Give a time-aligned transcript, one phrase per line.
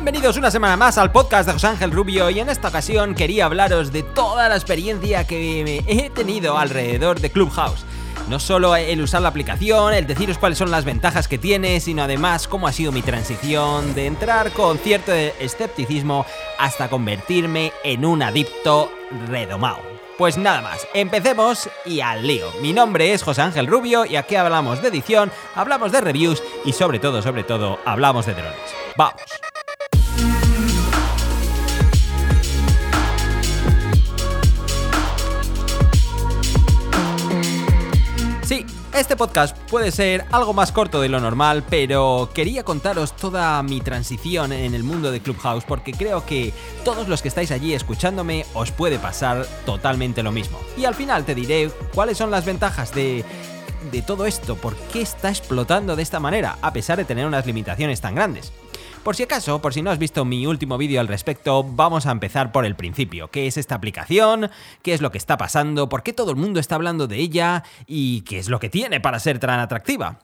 [0.00, 3.44] Bienvenidos una semana más al podcast de José Ángel Rubio y en esta ocasión quería
[3.44, 7.84] hablaros de toda la experiencia que he tenido alrededor de Clubhouse.
[8.26, 12.02] No solo el usar la aplicación, el deciros cuáles son las ventajas que tiene, sino
[12.02, 16.24] además cómo ha sido mi transición de entrar con cierto escepticismo
[16.58, 18.90] hasta convertirme en un adicto
[19.26, 19.82] redomado.
[20.16, 22.50] Pues nada más, empecemos y al lío.
[22.62, 26.72] Mi nombre es José Ángel Rubio y aquí hablamos de edición, hablamos de reviews y
[26.72, 28.74] sobre todo, sobre todo, hablamos de drones.
[28.96, 29.49] ¡Vamos!
[39.00, 43.80] Este podcast puede ser algo más corto de lo normal, pero quería contaros toda mi
[43.80, 46.52] transición en el mundo de Clubhouse porque creo que
[46.84, 50.60] todos los que estáis allí escuchándome os puede pasar totalmente lo mismo.
[50.76, 53.24] Y al final te diré cuáles son las ventajas de
[53.90, 57.46] de todo esto, por qué está explotando de esta manera, a pesar de tener unas
[57.46, 58.52] limitaciones tan grandes.
[59.02, 62.10] Por si acaso, por si no has visto mi último vídeo al respecto, vamos a
[62.10, 63.28] empezar por el principio.
[63.28, 64.50] ¿Qué es esta aplicación?
[64.82, 65.88] ¿Qué es lo que está pasando?
[65.88, 67.64] ¿Por qué todo el mundo está hablando de ella?
[67.86, 70.18] ¿Y qué es lo que tiene para ser tan atractiva?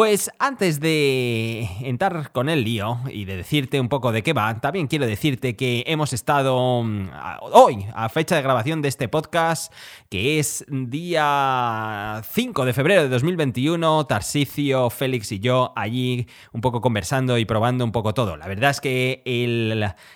[0.00, 4.58] Pues antes de entrar con el lío y de decirte un poco de qué va,
[4.58, 7.10] también quiero decirte que hemos estado mm,
[7.52, 9.70] hoy, a fecha de grabación de este podcast,
[10.08, 16.80] que es día 5 de febrero de 2021, Tarsicio, Félix y yo allí un poco
[16.80, 18.38] conversando y probando un poco todo.
[18.38, 19.22] La verdad es que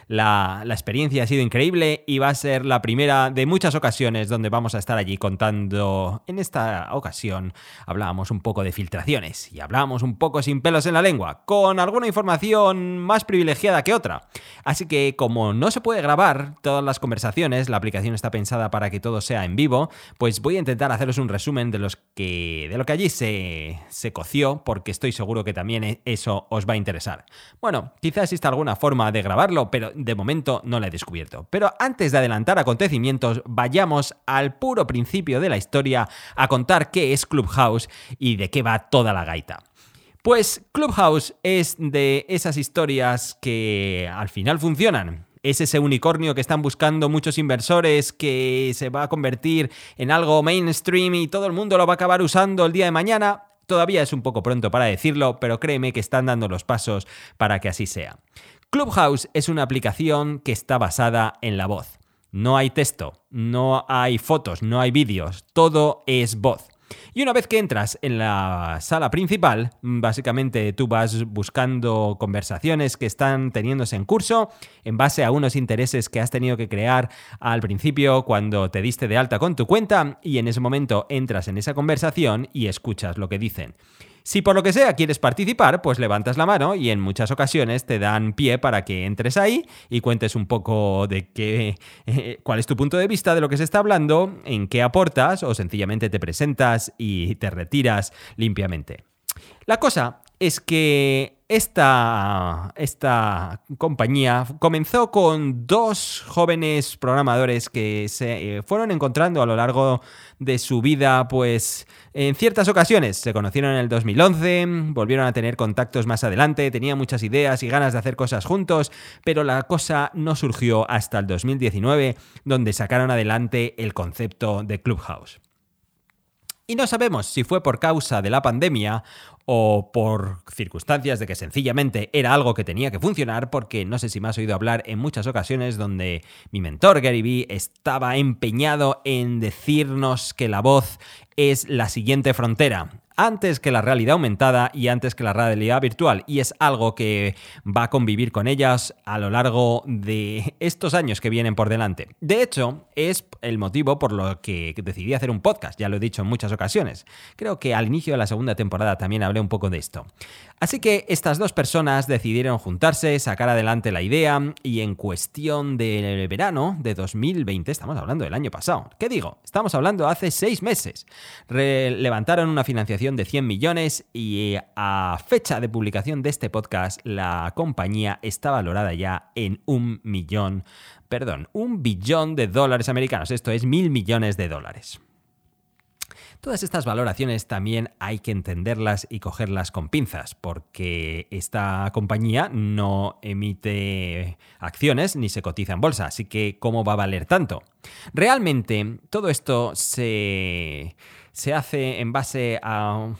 [0.09, 4.31] la, la experiencia ha sido increíble y va a ser la primera de muchas ocasiones
[4.31, 6.23] donde vamos a estar allí contando.
[6.27, 7.53] En esta ocasión
[7.85, 11.80] hablábamos un poco de filtraciones y hablamos un poco sin pelos en la lengua, con
[11.80, 14.28] alguna información más privilegiada que otra.
[14.62, 18.89] Así que como no se puede grabar todas las conversaciones, la aplicación está pensada para
[18.89, 22.68] que todo sea en vivo, pues voy a intentar haceros un resumen de, los que,
[22.70, 26.68] de lo que allí se, se coció, porque estoy seguro que también e, eso os
[26.68, 27.24] va a interesar.
[27.61, 31.48] Bueno, quizás exista alguna forma de grabarlo, pero de momento no la he descubierto.
[31.51, 37.13] Pero antes de adelantar acontecimientos, vayamos al puro principio de la historia a contar qué
[37.13, 39.64] es Clubhouse y de qué va toda la gaita.
[40.24, 45.27] Pues Clubhouse es de esas historias que al final funcionan.
[45.42, 50.42] Es ese unicornio que están buscando muchos inversores que se va a convertir en algo
[50.42, 53.42] mainstream y todo el mundo lo va a acabar usando el día de mañana.
[53.67, 57.61] Todavía es un poco pronto para decirlo, pero créeme que están dando los pasos para
[57.61, 58.18] que así sea.
[58.70, 61.98] Clubhouse es una aplicación que está basada en la voz.
[62.33, 66.73] No hay texto, no hay fotos, no hay vídeos, todo es voz.
[67.13, 73.07] Y una vez que entras en la sala principal, básicamente tú vas buscando conversaciones que
[73.07, 74.51] están teniéndose en curso
[74.85, 77.11] en base a unos intereses que has tenido que crear
[77.41, 81.49] al principio cuando te diste de alta con tu cuenta y en ese momento entras
[81.49, 83.75] en esa conversación y escuchas lo que dicen.
[84.27, 87.85] Si por lo que sea quieres participar, pues levantas la mano y en muchas ocasiones
[87.85, 91.77] te dan pie para que entres ahí y cuentes un poco de qué,
[92.07, 94.83] eh, cuál es tu punto de vista de lo que se está hablando, en qué
[94.83, 99.05] aportas o sencillamente te presentas y te retiras limpiamente.
[99.67, 108.63] La cosa es que esta, esta, compañía comenzó con dos jóvenes programadores que se eh,
[108.63, 110.01] fueron encontrando a lo largo
[110.39, 115.57] de su vida, pues en ciertas ocasiones se conocieron en el 2011, volvieron a tener
[115.57, 118.91] contactos más adelante, tenían muchas ideas y ganas de hacer cosas juntos,
[119.23, 125.41] pero la cosa no surgió hasta el 2019, donde sacaron adelante el concepto de Clubhouse.
[126.67, 129.05] Y no sabemos si fue por causa de la pandemia
[129.47, 134.09] o por circunstancias de que sencillamente era algo que tenía que funcionar, porque no sé
[134.09, 139.03] si me has oído hablar en muchas ocasiones donde mi mentor Gary Vee estaba empeñado
[139.05, 140.99] en decirnos que la voz
[141.37, 146.25] es la siguiente frontera antes que la realidad aumentada y antes que la realidad virtual.
[146.26, 151.20] Y es algo que va a convivir con ellas a lo largo de estos años
[151.20, 152.08] que vienen por delante.
[152.20, 156.00] De hecho, es el motivo por lo que decidí hacer un podcast, ya lo he
[156.00, 157.05] dicho en muchas ocasiones.
[157.37, 160.06] Creo que al inicio de la segunda temporada también hablé un poco de esto.
[160.60, 166.26] Así que estas dos personas decidieron juntarse, sacar adelante la idea y en cuestión del
[166.28, 169.40] verano de 2020, estamos hablando del año pasado, ¿qué digo?
[169.44, 171.06] Estamos hablando hace seis meses,
[171.48, 177.52] levantaron una financiación de 100 millones y a fecha de publicación de este podcast la
[177.54, 180.64] compañía está valorada ya en un millón,
[181.08, 185.00] perdón, un billón de dólares americanos, esto es mil millones de dólares.
[186.44, 193.19] Todas estas valoraciones también hay que entenderlas y cogerlas con pinzas, porque esta compañía no
[193.23, 197.62] emite acciones ni se cotiza en bolsa, así que ¿cómo va a valer tanto?
[198.12, 200.96] Realmente todo esto se
[201.34, 203.12] se hace en base a,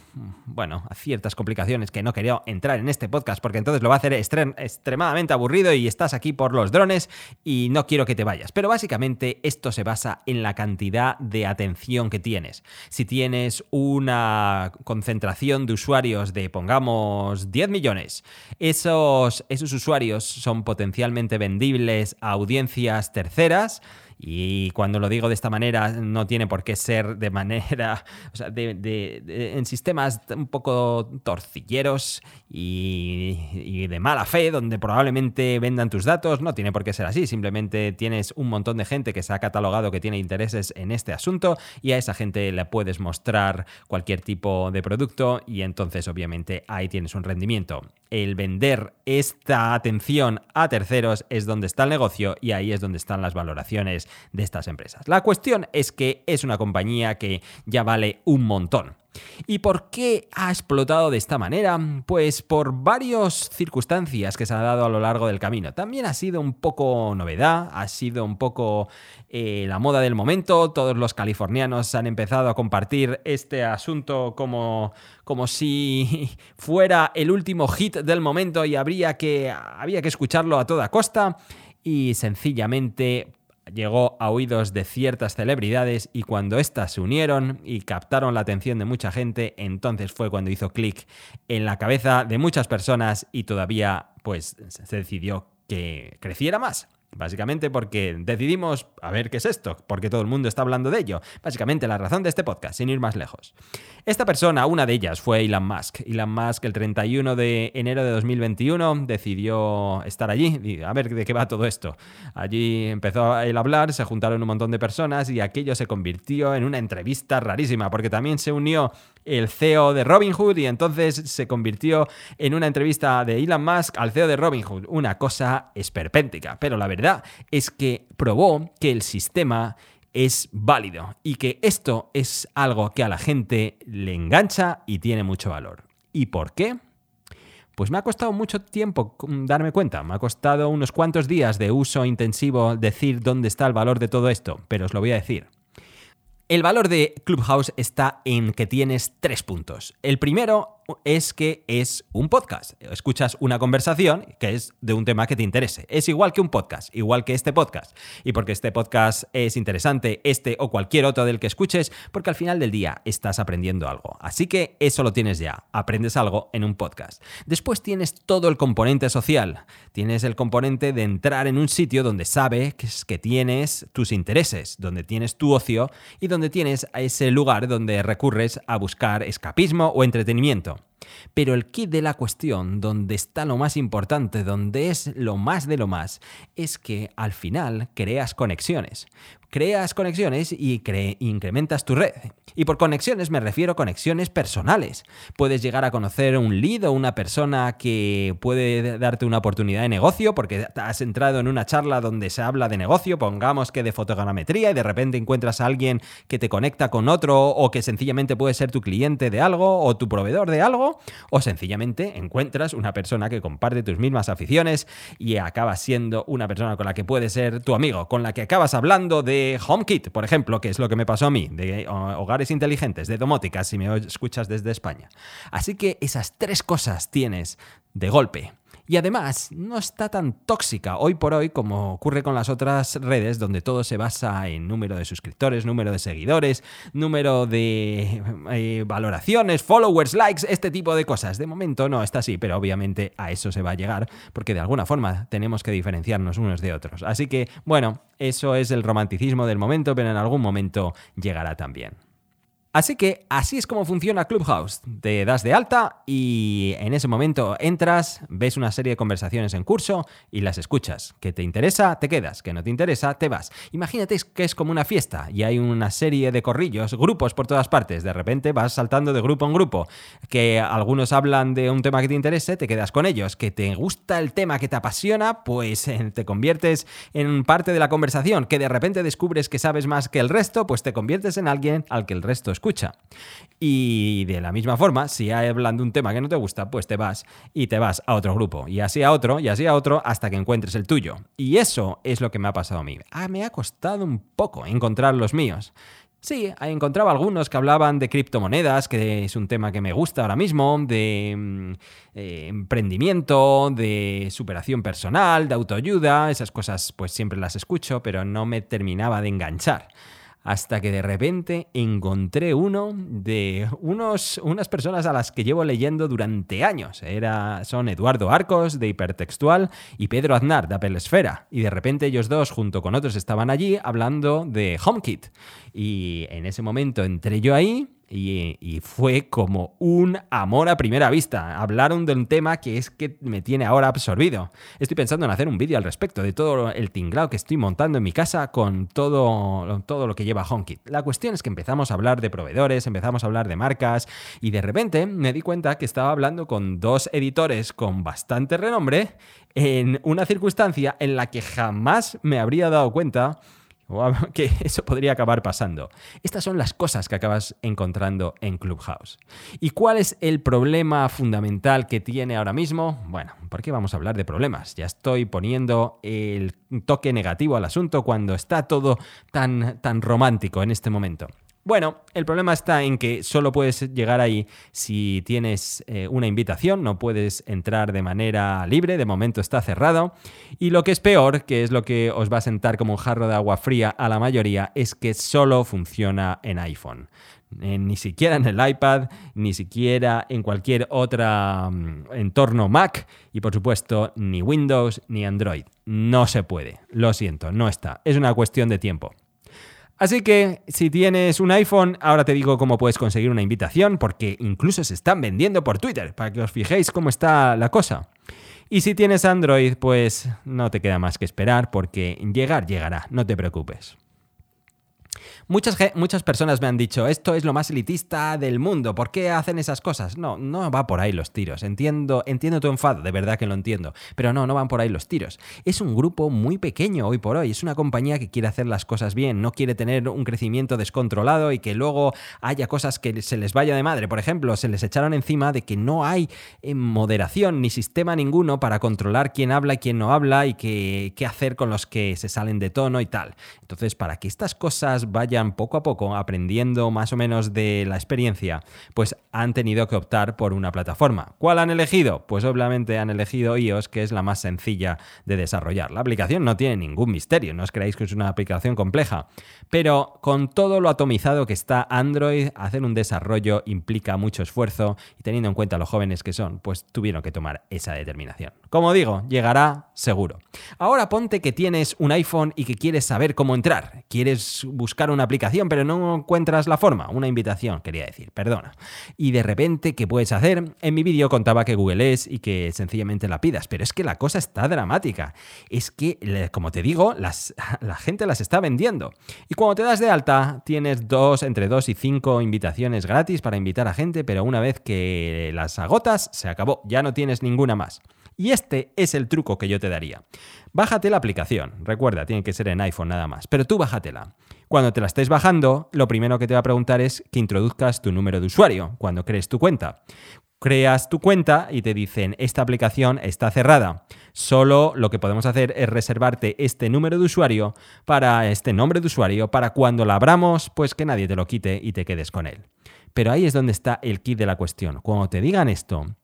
[0.47, 3.97] bueno, a ciertas complicaciones que no quería entrar en este podcast porque entonces lo va
[3.97, 7.11] a hacer extremadamente aburrido y estás aquí por los drones
[7.43, 8.53] y no quiero que te vayas.
[8.53, 12.63] Pero básicamente esto se basa en la cantidad de atención que tienes.
[12.89, 18.23] Si tienes una concentración de usuarios de, pongamos, 10 millones,
[18.61, 23.83] esos, esos usuarios son potencialmente vendibles a audiencias terceras,
[24.19, 28.37] y cuando lo digo de esta manera, no tiene por qué ser de manera, o
[28.37, 29.23] sea, de,
[29.57, 36.55] en sistemas un poco torcilleros y, de mala fe, donde probablemente vendan tus datos, no
[36.55, 39.91] tiene por qué ser así, simplemente tienes un montón de gente que se ha catalogado
[39.91, 44.71] que tiene intereses en este asunto y a esa gente le puedes mostrar cualquier tipo
[44.71, 47.83] de producto y entonces obviamente ahí tienes un rendimiento.
[48.11, 52.99] El vender esta atención a terceros es donde está el negocio y ahí es donde
[52.99, 55.07] están las valoraciones de estas empresas.
[55.07, 58.97] La cuestión es que es una compañía que ya vale un montón.
[59.47, 61.79] ¿Y por qué ha explotado de esta manera?
[62.07, 65.73] Pues por varias circunstancias que se han dado a lo largo del camino.
[65.75, 68.89] También ha sido un poco novedad, ha sido un poco
[69.29, 70.71] eh, la moda del momento.
[70.73, 74.93] Todos los californianos han empezado a compartir este asunto como,
[75.25, 80.67] como si fuera el último hit del momento y habría que, había que escucharlo a
[80.67, 81.37] toda costa.
[81.83, 83.35] Y sencillamente
[83.73, 88.79] llegó a oídos de ciertas celebridades y cuando éstas se unieron y captaron la atención
[88.79, 91.07] de mucha gente, entonces fue cuando hizo clic
[91.49, 96.89] en la cabeza de muchas personas y todavía pues se decidió que creciera más.
[97.17, 100.99] Básicamente porque decidimos a ver qué es esto, porque todo el mundo está hablando de
[100.99, 101.21] ello.
[101.43, 103.55] Básicamente la razón de este podcast, sin ir más lejos.
[104.07, 106.01] Esta persona, una de ellas, fue Elon Musk.
[106.07, 111.33] Elon Musk el 31 de enero de 2021 decidió estar allí, a ver de qué
[111.33, 111.97] va todo esto.
[112.35, 116.65] Allí empezó a hablar, se juntaron un montón de personas y aquello se convirtió en
[116.65, 118.93] una entrevista rarísima, porque también se unió
[119.25, 124.11] el CEO de Robinhood y entonces se convirtió en una entrevista de Elon Musk al
[124.13, 124.85] CEO de Robinhood.
[124.89, 127.04] Una cosa esperpéntica, pero la verdad
[127.51, 129.77] es que probó que el sistema
[130.13, 135.25] es válido y que esto es algo que a la gente le engancha y tiene
[135.25, 135.85] mucho valor.
[136.13, 136.79] ¿Y por qué?
[137.75, 141.73] Pues me ha costado mucho tiempo darme cuenta, me ha costado unos cuantos días de
[141.73, 145.17] uso intensivo decir dónde está el valor de todo esto, pero os lo voy a
[145.17, 145.49] decir.
[146.47, 149.95] El valor de Clubhouse está en que tienes tres puntos.
[150.03, 152.75] El primero es que es un podcast.
[152.81, 155.87] Escuchas una conversación que es de un tema que te interese.
[155.89, 157.97] Es igual que un podcast, igual que este podcast.
[158.25, 162.37] Y porque este podcast es interesante, este o cualquier otro del que escuches, porque al
[162.37, 164.17] final del día estás aprendiendo algo.
[164.21, 165.65] Así que eso lo tienes ya.
[165.73, 167.23] Aprendes algo en un podcast.
[167.47, 169.65] Después tienes todo el componente social.
[169.93, 175.05] Tienes el componente de entrar en un sitio donde sabes que tienes tus intereses, donde
[175.05, 175.91] tienes tu ocio
[176.21, 180.74] y donde tienes ese lugar donde recurres a buscar escapismo o entretenimiento.
[181.35, 185.67] Pero el kit de la cuestión, donde está lo más importante, donde es lo más
[185.67, 186.21] de lo más,
[186.57, 189.07] es que al final creas conexiones
[189.55, 190.83] creas conexiones y
[191.21, 192.11] incrementas tu red.
[192.57, 195.05] Y por conexiones me refiero a conexiones personales.
[195.37, 199.89] Puedes llegar a conocer un lead o una persona que puede darte una oportunidad de
[199.89, 203.93] negocio porque has entrado en una charla donde se habla de negocio, pongamos que de
[203.93, 208.35] fotogrametría, y de repente encuentras a alguien que te conecta con otro o que sencillamente
[208.35, 210.99] puede ser tu cliente de algo o tu proveedor de algo,
[211.31, 214.89] o sencillamente encuentras una persona que comparte tus mismas aficiones
[215.21, 218.43] y acabas siendo una persona con la que puede ser tu amigo, con la que
[218.43, 221.87] acabas hablando de HomeKit, por ejemplo, que es lo que me pasó a mí, de
[221.89, 225.09] hogares inteligentes, de domótica, si me escuchas desde España.
[225.51, 227.59] Así que esas tres cosas tienes
[227.93, 228.53] de golpe.
[228.87, 233.39] Y además, no está tan tóxica hoy por hoy como ocurre con las otras redes,
[233.39, 236.63] donde todo se basa en número de suscriptores, número de seguidores,
[236.93, 241.39] número de eh, valoraciones, followers, likes, este tipo de cosas.
[241.39, 244.61] De momento no está así, pero obviamente a eso se va a llegar, porque de
[244.61, 247.03] alguna forma tenemos que diferenciarnos unos de otros.
[247.03, 251.95] Así que, bueno, eso es el romanticismo del momento, pero en algún momento llegará también.
[252.75, 254.83] Así que así es como funciona Clubhouse.
[255.01, 259.63] Te das de alta y en ese momento entras, ves una serie de conversaciones en
[259.63, 261.15] curso y las escuchas.
[261.21, 262.43] Que te interesa, te quedas.
[262.43, 263.53] Que no te interesa, te vas.
[263.71, 267.69] Imagínate que es como una fiesta y hay una serie de corrillos, grupos por todas
[267.69, 268.03] partes.
[268.03, 269.87] De repente vas saltando de grupo en grupo.
[270.29, 273.37] Que algunos hablan de un tema que te interese, te quedas con ellos.
[273.37, 277.79] Que te gusta el tema que te apasiona, pues eh, te conviertes en parte de
[277.79, 278.47] la conversación.
[278.47, 281.85] Que de repente descubres que sabes más que el resto, pues te conviertes en alguien
[281.89, 282.95] al que el resto escucha escucha.
[283.61, 286.87] Y de la misma forma, si hablan de un tema que no te gusta, pues
[286.87, 289.75] te vas y te vas a otro grupo, y así a otro, y así a
[289.75, 291.17] otro, hasta que encuentres el tuyo.
[291.37, 292.99] Y eso es lo que me ha pasado a mí.
[293.11, 295.75] Ah, me ha costado un poco encontrar los míos.
[296.21, 300.37] Sí, encontraba algunos que hablaban de criptomonedas, que es un tema que me gusta ahora
[300.37, 301.73] mismo, de mm,
[302.15, 308.47] eh, emprendimiento, de superación personal, de autoayuda, esas cosas pues siempre las escucho, pero no
[308.47, 309.89] me terminaba de enganchar
[310.45, 316.07] hasta que de repente encontré uno de unos, unas personas a las que llevo leyendo
[316.07, 317.03] durante años.
[317.03, 321.49] Era, son Eduardo Arcos, de Hipertextual, y Pedro Aznar, de Apple Esfera.
[321.51, 325.29] Y de repente ellos dos, junto con otros, estaban allí hablando de HomeKit.
[325.73, 331.61] Y en ese momento entré yo ahí y, fue como un amor a primera vista.
[331.61, 334.51] Hablaron de un tema que es que me tiene ahora absorbido.
[334.79, 337.99] Estoy pensando en hacer un vídeo al respecto de todo el tinglao que estoy montando
[337.99, 340.89] en mi casa con todo, todo lo que lleva HomeKit.
[340.89, 344.07] La cuestión es que empezamos a hablar de proveedores, empezamos a hablar de marcas
[344.41, 349.17] y de repente me di cuenta que estaba hablando con dos editores con bastante renombre
[349.55, 353.41] en una circunstancia en la que jamás me habría dado cuenta
[354.35, 355.91] que eso podría acabar pasando.
[356.23, 359.19] Estas son las cosas que acabas encontrando en Clubhouse.
[359.61, 363.03] ¿Y cuál es el problema fundamental que tiene ahora mismo?
[363.09, 364.75] Bueno, ¿por qué vamos a hablar de problemas?
[364.75, 366.55] Ya estoy poniendo el
[366.87, 368.99] toque negativo al asunto cuando está todo
[369.31, 371.27] tan, tan romántico en este momento.
[371.67, 376.83] Bueno, el problema está en que solo puedes llegar ahí si tienes eh, una invitación,
[376.83, 380.13] no puedes entrar de manera libre, de momento está cerrado.
[380.59, 382.99] Y lo que es peor, que es lo que os va a sentar como un
[382.99, 387.09] jarro de agua fría a la mayoría, es que solo funciona en iPhone.
[387.63, 391.25] Eh, ni siquiera en el iPad, ni siquiera en cualquier otro
[391.71, 395.65] mm, entorno Mac y por supuesto ni Windows ni Android.
[395.87, 398.03] No se puede, lo siento, no está.
[398.05, 399.15] Es una cuestión de tiempo.
[399.97, 404.37] Así que si tienes un iPhone, ahora te digo cómo puedes conseguir una invitación, porque
[404.41, 408.09] incluso se están vendiendo por Twitter, para que os fijéis cómo está la cosa.
[408.69, 413.25] Y si tienes Android, pues no te queda más que esperar, porque llegar llegará, no
[413.25, 413.97] te preocupes.
[415.47, 419.29] Muchas, muchas personas me han dicho, esto es lo más elitista del mundo, ¿por qué
[419.29, 420.17] hacen esas cosas?
[420.17, 421.63] No, no va por ahí los tiros.
[421.63, 424.89] Entiendo, entiendo tu enfado, de verdad que lo entiendo, pero no, no van por ahí
[424.89, 425.39] los tiros.
[425.67, 428.87] Es un grupo muy pequeño hoy por hoy, es una compañía que quiere hacer las
[428.87, 433.37] cosas bien, no quiere tener un crecimiento descontrolado y que luego haya cosas que se
[433.37, 434.09] les vaya de madre.
[434.09, 436.31] Por ejemplo, se les echaron encima de que no hay
[436.63, 441.13] eh, moderación ni sistema ninguno para controlar quién habla y quién no habla y qué,
[441.15, 443.35] qué hacer con los que se salen de tono y tal.
[443.61, 447.97] Entonces, para que estas cosas vayan poco a poco aprendiendo más o menos de la
[447.97, 448.63] experiencia,
[448.95, 451.35] pues han tenido que optar por una plataforma.
[451.39, 452.27] ¿Cuál han elegido?
[452.27, 455.91] Pues obviamente han elegido iOS, que es la más sencilla de desarrollar.
[455.91, 459.27] La aplicación no tiene ningún misterio, no os creáis que es una aplicación compleja,
[459.71, 465.23] pero con todo lo atomizado que está Android, hacer un desarrollo implica mucho esfuerzo y
[465.23, 468.53] teniendo en cuenta los jóvenes que son, pues tuvieron que tomar esa determinación.
[468.71, 470.39] Como digo, llegará seguro.
[470.79, 475.23] Ahora ponte que tienes un iPhone y que quieres saber cómo entrar, quieres buscar una
[475.23, 477.09] aplicación, pero no encuentras la forma.
[477.09, 478.73] Una invitación, quería decir, perdona.
[479.17, 480.65] Y de repente, ¿qué puedes hacer?
[480.81, 484.05] En mi vídeo contaba que Google es y que sencillamente la pidas, pero es que
[484.05, 485.35] la cosa está dramática.
[485.71, 489.13] Es que, como te digo, las, la gente las está vendiendo.
[489.49, 493.57] Y cuando te das de alta, tienes dos, entre dos y cinco invitaciones gratis para
[493.57, 497.77] invitar a gente, pero una vez que las agotas, se acabó, ya no tienes ninguna
[497.77, 498.03] más.
[498.37, 500.25] Y este es el truco que yo te daría.
[500.73, 501.73] Bájate la aplicación.
[501.85, 504.35] Recuerda, tiene que ser en iPhone nada más, pero tú bájatela.
[504.69, 508.03] Cuando te la estés bajando, lo primero que te va a preguntar es que introduzcas
[508.03, 510.03] tu número de usuario cuando crees tu cuenta.
[510.61, 514.07] Creas tu cuenta y te dicen, esta aplicación está cerrada.
[514.33, 517.75] Solo lo que podemos hacer es reservarte este número de usuario
[518.07, 521.79] para este nombre de usuario para cuando la abramos, pues que nadie te lo quite
[521.83, 522.67] y te quedes con él.
[523.13, 525.01] Pero ahí es donde está el kit de la cuestión.
[525.03, 526.17] Cuando te digan esto,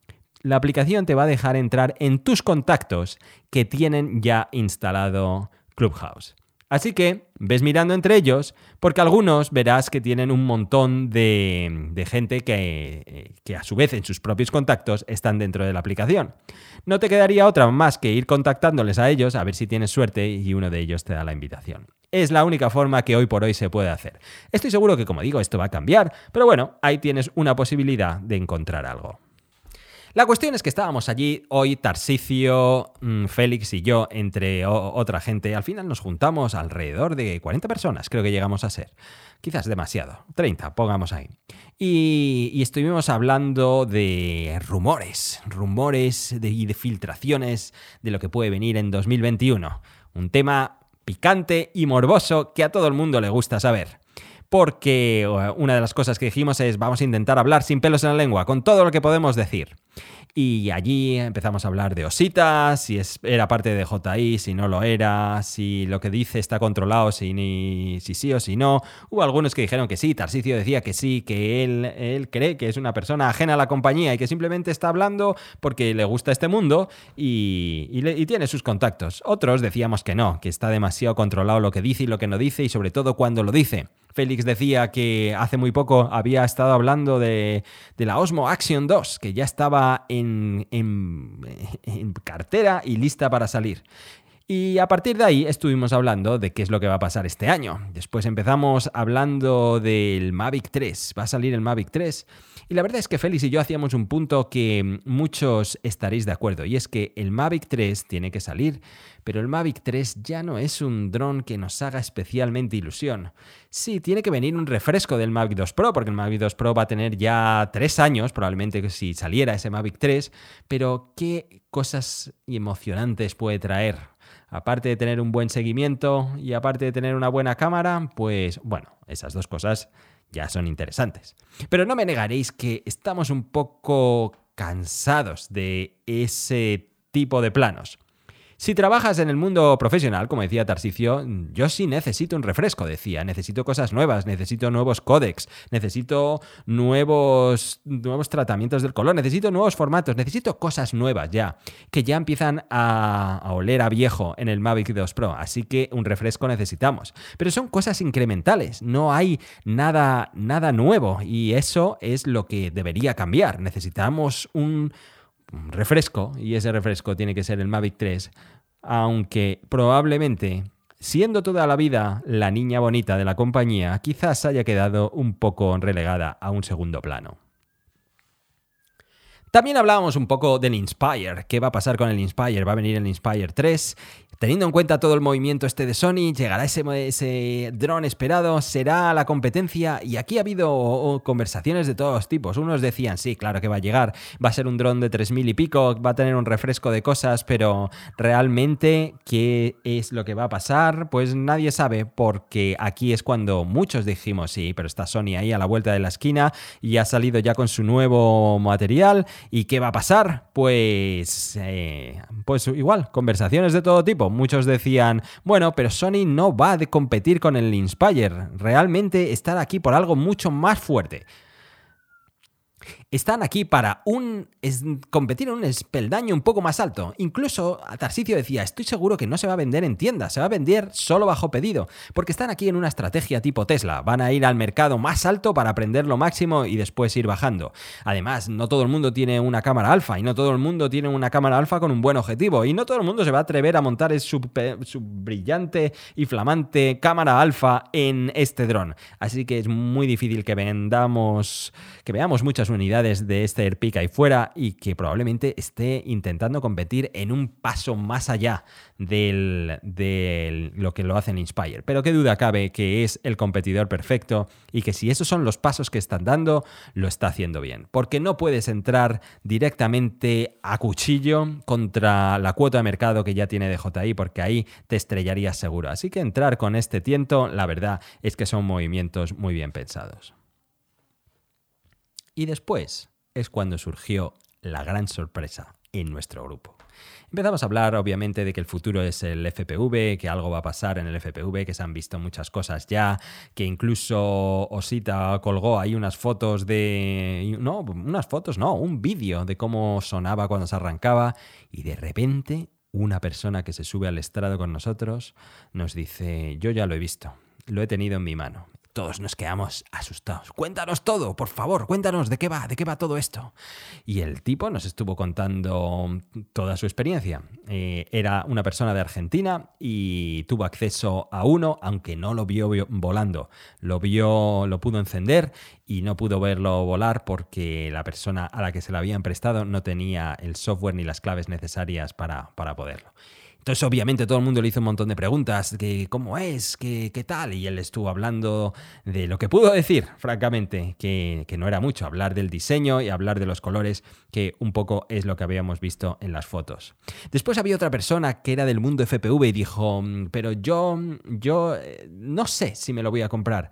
[0.43, 3.19] la aplicación te va a dejar entrar en tus contactos
[3.51, 6.35] que tienen ya instalado Clubhouse.
[6.71, 12.43] Así que ves mirando entre ellos, porque algunos verás que tienen un montón de, gente
[12.43, 16.33] que, que, a su vez en sus propios contactos están dentro de la aplicación.
[16.87, 20.29] No te quedaría otra más que ir contactándoles a ellos a ver si tienes suerte
[20.29, 21.89] y uno de ellos te da la invitación.
[22.13, 24.21] Es la única forma que hoy por hoy se puede hacer.
[24.53, 28.21] Estoy seguro que, como digo, esto va a cambiar, pero bueno, ahí tienes una posibilidad
[28.21, 29.19] de encontrar algo.
[30.13, 35.55] La cuestión es que estábamos allí hoy, Tarsicio, mm, Félix y yo, entre otra gente.
[35.55, 38.93] Al final nos juntamos alrededor de 40 personas, creo que llegamos a ser.
[39.41, 41.29] Quizás demasiado, 30, pongamos ahí.
[41.79, 48.91] Y, estuvimos hablando de rumores, rumores y de filtraciones de lo que puede venir en
[48.91, 49.81] 2021.
[50.15, 54.01] Un tema picante y morboso que a todo el mundo le gusta saber.
[54.51, 55.27] Porque
[55.57, 58.17] una de las cosas que dijimos es vamos a intentar hablar sin pelos en la
[58.17, 59.77] lengua, con todo lo que podemos decir.
[60.35, 64.69] Y allí empezamos a hablar de ositas, si es, era parte de JI, si no
[64.69, 68.81] lo era, si lo que dice está controlado, si, ni, si sí o si no.
[69.09, 72.69] Hubo algunos que dijeron que sí, Tarsicio decía que sí, que él, él cree que
[72.69, 76.31] es una persona ajena a la compañía y que simplemente está hablando porque le gusta
[76.31, 79.23] este mundo y, y tiene sus contactos.
[79.25, 82.39] Otros decíamos que no, que está demasiado controlado lo que dice y lo que no
[82.39, 83.89] dice y sobre todo cuando lo dice.
[84.13, 87.65] Félix decía que hace muy poco había estado hablando de,
[87.97, 93.83] la Osmo Action 2, que ya estaba en, en, cartera y lista para salir.
[94.47, 97.25] Y a partir de ahí estuvimos hablando de qué es lo que va a pasar
[97.25, 97.87] este año.
[97.93, 101.15] Después empezamos hablando del Mavic 3.
[101.17, 102.27] Va a salir el Mavic 3.
[102.71, 106.31] Y la verdad es que Félix y yo hacíamos un punto que muchos estaréis de
[106.31, 106.65] acuerdo.
[106.65, 108.81] Y es que el Mavic 3 tiene que salir
[109.25, 113.33] pero el Mavic 3 ya no es un dron que nos haga especialmente ilusión.
[113.69, 116.75] Sí, tiene que venir un refresco del Mavic 2 Pro, porque el Mavic 2 Pro
[116.75, 120.33] va a tener ya tres años, probablemente si saliera ese Mavic 3,
[120.69, 123.99] pero ¿qué cosas emocionantes puede traer?
[124.49, 128.99] Aparte de tener un buen seguimiento y aparte de tener una buena cámara, pues bueno,
[129.07, 129.91] esas dos cosas
[130.33, 131.37] ya son interesantes.
[131.69, 137.99] Pero no me negaréis que estamos un poco cansados de ese tipo de planos.
[138.61, 141.25] Si trabajas en el mundo profesional, como decía Tarsicio,
[141.55, 143.25] yo sí necesito un refresco, decía.
[143.25, 150.15] Necesito cosas nuevas, necesito nuevos códex, necesito nuevos, nuevos tratamientos del color, necesito nuevos formatos,
[150.15, 151.57] necesito cosas nuevas ya,
[151.91, 155.33] que ya empiezan a, oler a viejo en el Mavic 2 Pro.
[155.33, 157.15] Así que un refresco necesitamos.
[157.39, 163.15] Pero son cosas incrementales, no hay nada, nada nuevo y eso es lo que debería
[163.15, 163.59] cambiar.
[163.59, 164.93] Necesitamos un
[165.51, 168.31] refresco, y ese refresco tiene que ser el Mavic 3,
[168.83, 170.65] aunque probablemente,
[170.99, 175.77] siendo toda la vida la niña bonita de la compañía, quizás haya quedado un poco
[175.79, 177.39] relegada a un segundo plano.
[179.51, 181.45] También hablábamos un poco del Inspire.
[181.49, 182.63] ¿Qué va a pasar con el Inspire?
[182.63, 183.97] ¿Va a venir el Inspire 3?
[184.41, 189.13] Teniendo en cuenta todo el movimiento este de Sony, llegará ese, ese dron esperado, será
[189.13, 192.57] la competencia y aquí ha habido conversaciones de todos tipos.
[192.57, 195.47] Unos decían, sí, claro que va a llegar, va a ser un dron de 3.000
[195.47, 200.33] y pico, va a tener un refresco de cosas, pero realmente, ¿qué es lo que
[200.33, 201.11] va a pasar?
[201.11, 205.59] Pues nadie sabe porque aquí es cuando muchos dijimos, sí, pero está Sony ahí a
[205.59, 209.27] la vuelta de la esquina y ha salido ya con su nuevo material.
[209.51, 210.49] ¿Y qué va a pasar?
[210.55, 216.73] Pues, eh, pues igual, conversaciones de todo tipo muchos decían, bueno, pero Sony no va
[216.73, 221.27] a competir con el Inspire, realmente estar aquí por algo mucho más fuerte
[223.11, 224.49] están aquí para un
[225.11, 227.15] competir en un espeldaño un poco más alto.
[227.19, 230.47] Incluso Tarsicio decía, estoy seguro que no se va a vender en tiendas, se va
[230.47, 234.33] a vender solo bajo pedido, porque están aquí en una estrategia tipo Tesla, van a
[234.33, 237.73] ir al mercado más alto para aprender lo máximo y después ir bajando.
[238.05, 241.09] Además, no todo el mundo tiene una cámara alfa y no todo el mundo tiene
[241.09, 243.43] una cámara alfa con un buen objetivo y no todo el mundo se va a
[243.43, 244.41] atrever a montar su,
[244.83, 248.95] su brillante y flamante cámara alfa en este dron.
[249.19, 251.73] Así que es muy difícil que vendamos,
[252.05, 257.11] que veamos muchas unidades de este Airpic ahí fuera y que probablemente esté intentando competir
[257.15, 258.65] en un paso más allá
[258.99, 261.83] de lo que lo hace Inspire.
[261.83, 265.59] Pero qué duda cabe que es el competidor perfecto y que si esos son los
[265.59, 267.89] pasos que están dando, lo está haciendo bien.
[267.91, 273.71] Porque no puedes entrar directamente a cuchillo contra la cuota de mercado que ya tiene
[273.71, 275.91] DJI, porque ahí te estrellarías seguro.
[275.91, 280.35] Así que entrar con este tiento, la verdad es que son movimientos muy bien pensados.
[282.41, 286.75] Y después es cuando surgió la gran sorpresa en nuestro grupo.
[287.31, 290.63] Empezamos a hablar, obviamente, de que el futuro es el FPV, que algo va a
[290.63, 293.21] pasar en el FPV, que se han visto muchas cosas ya,
[293.53, 297.59] que incluso Osita colgó ahí unas fotos de.
[297.61, 301.37] No, unas fotos, no, un vídeo de cómo sonaba cuando se arrancaba,
[301.71, 305.35] y de repente una persona que se sube al estrado con nosotros
[305.75, 307.35] nos dice: Yo ya lo he visto,
[307.67, 308.67] lo he tenido en mi mano.
[308.93, 310.51] Todos nos quedamos asustados.
[310.53, 313.55] Cuéntanos todo, por favor, cuéntanos de qué va, de qué va todo esto.
[314.05, 316.19] Y el tipo nos estuvo contando
[316.53, 317.43] toda su experiencia.
[317.69, 322.69] Eh, era una persona de Argentina y tuvo acceso a uno, aunque no lo vio
[322.89, 323.49] volando.
[323.79, 325.53] Lo vio, lo pudo encender
[325.87, 329.65] y no pudo verlo volar porque la persona a la que se lo habían prestado
[329.65, 333.13] no tenía el software ni las claves necesarias para, para poderlo.
[333.61, 337.25] Entonces, obviamente, todo el mundo le hizo un montón de preguntas, que cómo es, qué
[337.27, 338.73] tal, y él estuvo hablando
[339.05, 343.11] de lo que pudo decir, francamente, que, que, no era mucho, hablar del diseño y
[343.11, 346.95] hablar de los colores, que un poco es lo que habíamos visto en las fotos.
[347.31, 351.77] Después había otra persona que era del mundo FPV y dijo, mm, pero yo, yo
[351.77, 353.71] eh, no sé si me lo voy a comprar.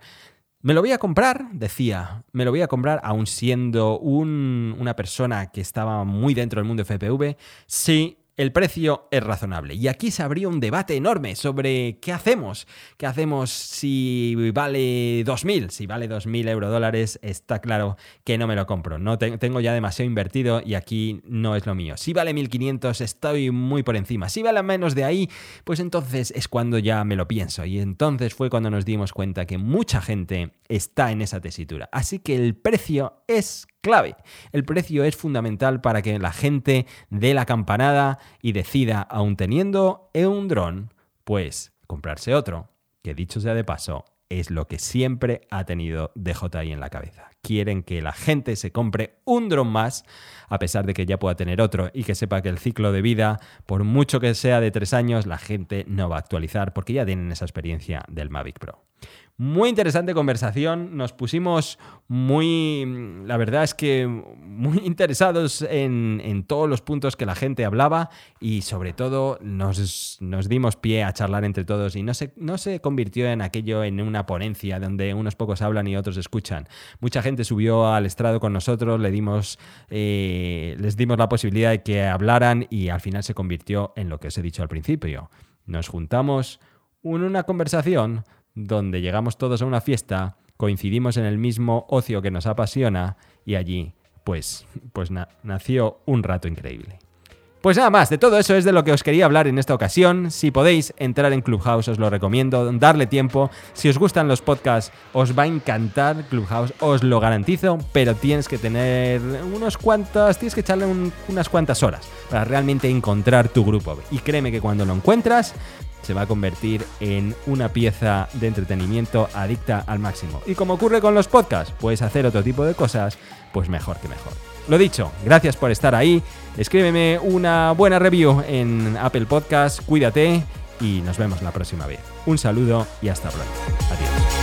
[0.61, 5.51] Me lo voy a comprar, decía, me lo voy a comprar aún siendo una persona
[5.51, 9.73] que estaba muy dentro del mundo FPV, sí el precio es razonable.
[9.73, 12.67] Y aquí se abrió un debate enorme sobre qué hacemos.
[12.95, 15.71] ¿Qué hacemos si vale 2.000?
[15.71, 18.97] Si vale 2.000 euro dólares, está claro que no me lo compro.
[18.97, 21.97] No tengo ya demasiado invertido y aquí no es lo mío.
[21.97, 24.29] Si vale 1.500, estoy muy por encima.
[24.29, 25.29] Si vale menos de ahí,
[25.65, 27.65] pues entonces es cuando ya me lo pienso.
[27.65, 31.89] Y entonces fue cuando nos dimos cuenta que mucha gente está en esa tesitura.
[31.91, 34.15] Así que el precio es clave.
[34.51, 40.09] El precio es fundamental para que la gente dé la campanada y decida, aún teniendo
[40.13, 42.69] un dron, pues comprarse otro,
[43.01, 47.29] que dicho sea de paso, es lo que siempre ha tenido DJI en la cabeza.
[47.41, 50.03] Quieren que la gente se compre un dron más,
[50.47, 53.01] a pesar de que ya pueda tener otro y que sepa que el ciclo de
[53.01, 56.93] vida, por mucho que sea de tres años, la gente no va a actualizar porque
[56.93, 58.83] ya tienen esa experiencia del Mavic Pro.
[59.39, 66.81] Muy interesante conversación, nos pusimos muy, la verdad es que muy interesados en, todos los
[66.81, 68.09] puntos que la gente hablaba
[68.41, 72.57] y sobre todo nos, nos, dimos pie a charlar entre todos y no se, no
[72.57, 76.67] se convirtió en aquello en una ponencia donde unos pocos hablan y otros escuchan.
[76.99, 81.83] Mucha gente subió al estrado con nosotros, le dimos, eh, les dimos la posibilidad de
[81.83, 85.29] que hablaran y al final se convirtió en lo que os he dicho al principio.
[85.65, 86.59] Nos juntamos
[87.03, 88.23] en una conversación
[88.55, 93.55] donde llegamos todos a una fiesta, coincidimos en el mismo ocio que nos apasiona y
[93.55, 95.09] allí, pues, pues
[95.43, 96.99] nació un rato increíble.
[97.61, 99.73] Pues nada más, de todo eso es de lo que os quería hablar en esta
[99.73, 100.31] ocasión.
[100.31, 103.51] Si podéis entrar en Clubhouse, os lo recomiendo, darle tiempo.
[103.73, 108.47] Si os gustan los podcasts, os va a encantar Clubhouse, os lo garantizo, pero tienes
[108.47, 109.19] que tener
[109.53, 110.85] unos cuantas, tienes que echarle
[111.27, 113.99] unas cuantas horas para realmente encontrar tu grupo.
[114.09, 115.53] Y créeme que cuando lo encuentras,
[116.01, 120.41] se va a convertir en una pieza de entretenimiento adicta al máximo.
[120.45, 123.17] Y como ocurre con los podcasts, puedes hacer otro tipo de cosas,
[123.51, 124.48] pues mejor que mejor.
[124.69, 126.21] Lo dicho, gracias por estar ahí.
[126.55, 130.43] Escríbeme una buena review en Apple Podcast, cuídate
[130.79, 131.99] y nos vemos la próxima vez.
[132.27, 133.51] Un saludo y hasta pronto.
[133.91, 134.38] Adiós.